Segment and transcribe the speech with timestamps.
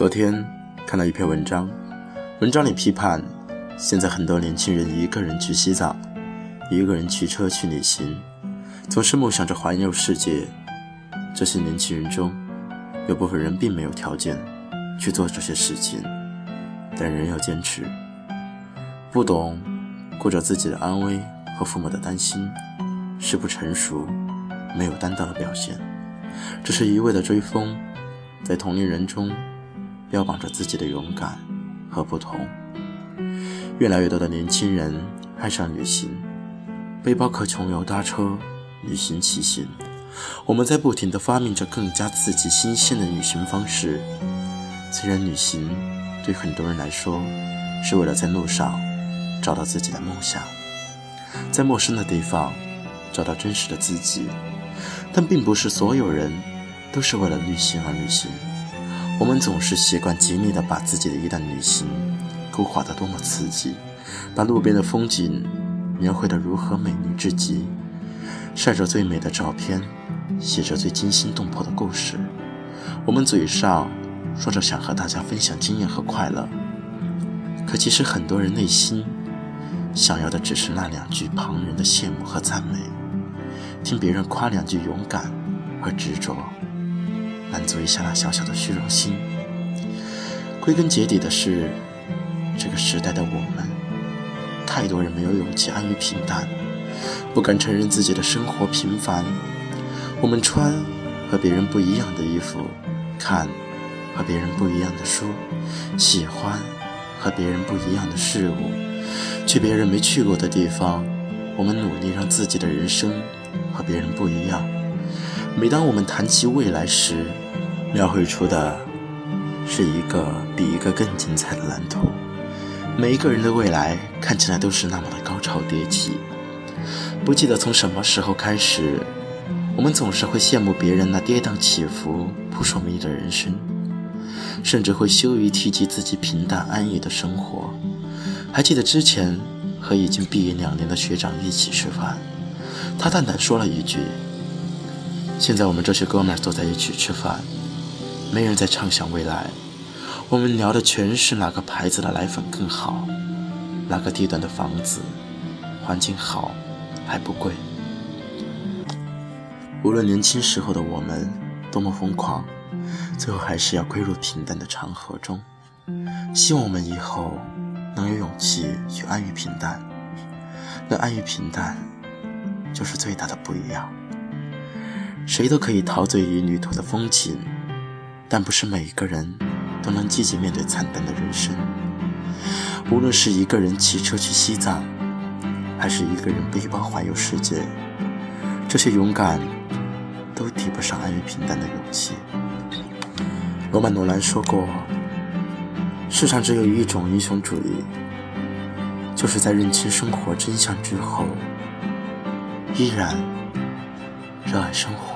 [0.00, 0.32] 昨天
[0.86, 1.68] 看到一篇文章，
[2.40, 3.22] 文章里批判
[3.76, 5.94] 现在很多年轻人一个人去西藏，
[6.70, 8.18] 一个人骑车去旅行，
[8.88, 10.48] 总是梦想着环游世界。
[11.36, 12.34] 这些年轻人中，
[13.08, 14.38] 有部分人并没有条件
[14.98, 16.02] 去做这些事情，
[16.96, 17.84] 但仍要坚持。
[19.12, 19.60] 不懂
[20.18, 21.20] 顾着自己的安危
[21.58, 22.50] 和父母的担心，
[23.18, 24.08] 是不成熟、
[24.74, 25.78] 没有担当的表现。
[26.64, 27.76] 只是一味的追风，
[28.42, 29.30] 在同龄人中
[30.10, 31.38] 标榜着自己的勇敢
[31.88, 32.40] 和不同。
[33.78, 35.00] 越来越多的年轻人
[35.38, 36.10] 爱上旅行，
[37.02, 38.36] 背包客穷游搭车，
[38.82, 39.68] 旅行骑行。
[40.44, 44.00] 我们在不停地发明着更加刺激、新鲜的旅行方式。
[44.92, 45.70] 虽然旅行
[46.24, 47.22] 对很多人来说
[47.84, 48.78] 是为了在路上
[49.40, 50.42] 找到自己的梦想，
[51.52, 52.52] 在陌生的地方
[53.12, 54.26] 找到真实的自己，
[55.12, 56.32] 但并不是所有人
[56.92, 58.28] 都是为了旅行而旅行。
[59.20, 61.86] 我们总是习惯极力地把自己的一段旅行
[62.50, 63.74] 勾画得多么刺激，
[64.34, 65.46] 把路边的风景
[65.98, 67.66] 描绘得如何美丽至极，
[68.54, 69.82] 晒着最美的照片。
[70.38, 72.16] 写着最惊心动魄的故事，
[73.04, 73.90] 我们嘴上
[74.34, 76.48] 说着想和大家分享经验和快乐，
[77.66, 79.04] 可其实很多人内心
[79.92, 82.78] 想要的只是那两句旁人的羡慕和赞美，
[83.84, 85.30] 听别人夸两句勇敢
[85.82, 86.34] 和执着，
[87.50, 89.14] 满足一下那小小的虚荣心。
[90.60, 91.70] 归根结底的是，
[92.58, 93.66] 这个时代的我们，
[94.66, 96.46] 太多人没有勇气安于平淡，
[97.32, 99.24] 不敢承认自己的生活平凡。
[100.20, 100.72] 我们穿
[101.30, 102.66] 和别人不一样的衣服，
[103.18, 103.48] 看
[104.14, 105.26] 和别人不一样的书，
[105.96, 106.58] 喜欢
[107.18, 108.70] 和别人不一样的事物，
[109.46, 111.04] 去别人没去过的地方。
[111.56, 113.10] 我们努力让自己的人生
[113.72, 114.62] 和别人不一样。
[115.56, 117.24] 每当我们谈起未来时，
[117.92, 118.78] 描绘出的
[119.66, 122.10] 是一个比一个更精彩的蓝图。
[122.96, 126.12] 每一个人的未来看起来都是那么的高潮迭起。
[127.24, 129.00] 不记得从什么时候开始。
[129.76, 133.54] 我们总是会羡慕别人那跌宕起伏、扑朔迷离的人生，
[134.62, 137.72] 甚至会羞于提及自己平淡安逸的生活。
[138.52, 139.38] 还记得之前
[139.80, 142.18] 和已经毕业两年的学长一起吃饭，
[142.98, 144.00] 他淡淡说了一句
[145.40, 147.40] ：“现在我们这些哥们儿坐在一起吃饭，
[148.30, 149.46] 没人在畅想未来，
[150.28, 153.08] 我们聊的全是哪个牌子的奶粉更好，
[153.88, 155.00] 哪个地段的房子
[155.82, 156.50] 环境好
[157.06, 157.54] 还不贵。”
[159.82, 161.26] 无论年轻时候的我们
[161.72, 162.44] 多么疯狂，
[163.16, 165.40] 最后还是要归入平淡的长河中。
[166.34, 167.32] 希望我们以后
[167.96, 169.82] 能有勇气去安于平淡，
[170.86, 171.78] 能安于平淡，
[172.74, 173.90] 就是最大的不一样。
[175.26, 177.38] 谁都可以陶醉于旅途的风景，
[178.28, 179.34] 但不是每一个人
[179.82, 181.54] 都能积极面对惨淡的人生。
[182.90, 184.82] 无论是一个人骑车去西藏，
[185.78, 187.62] 还是一个人背包环游世界，
[188.68, 189.40] 这些勇敢。
[190.32, 192.14] 都抵不上安于平淡的勇气。
[193.72, 194.66] 罗曼·罗兰说过
[196.08, 197.84] ：“世上只有一种英雄主义，
[199.14, 201.26] 就是在认清生活真相之后，
[202.74, 203.14] 依然
[204.46, 205.09] 热爱生活。”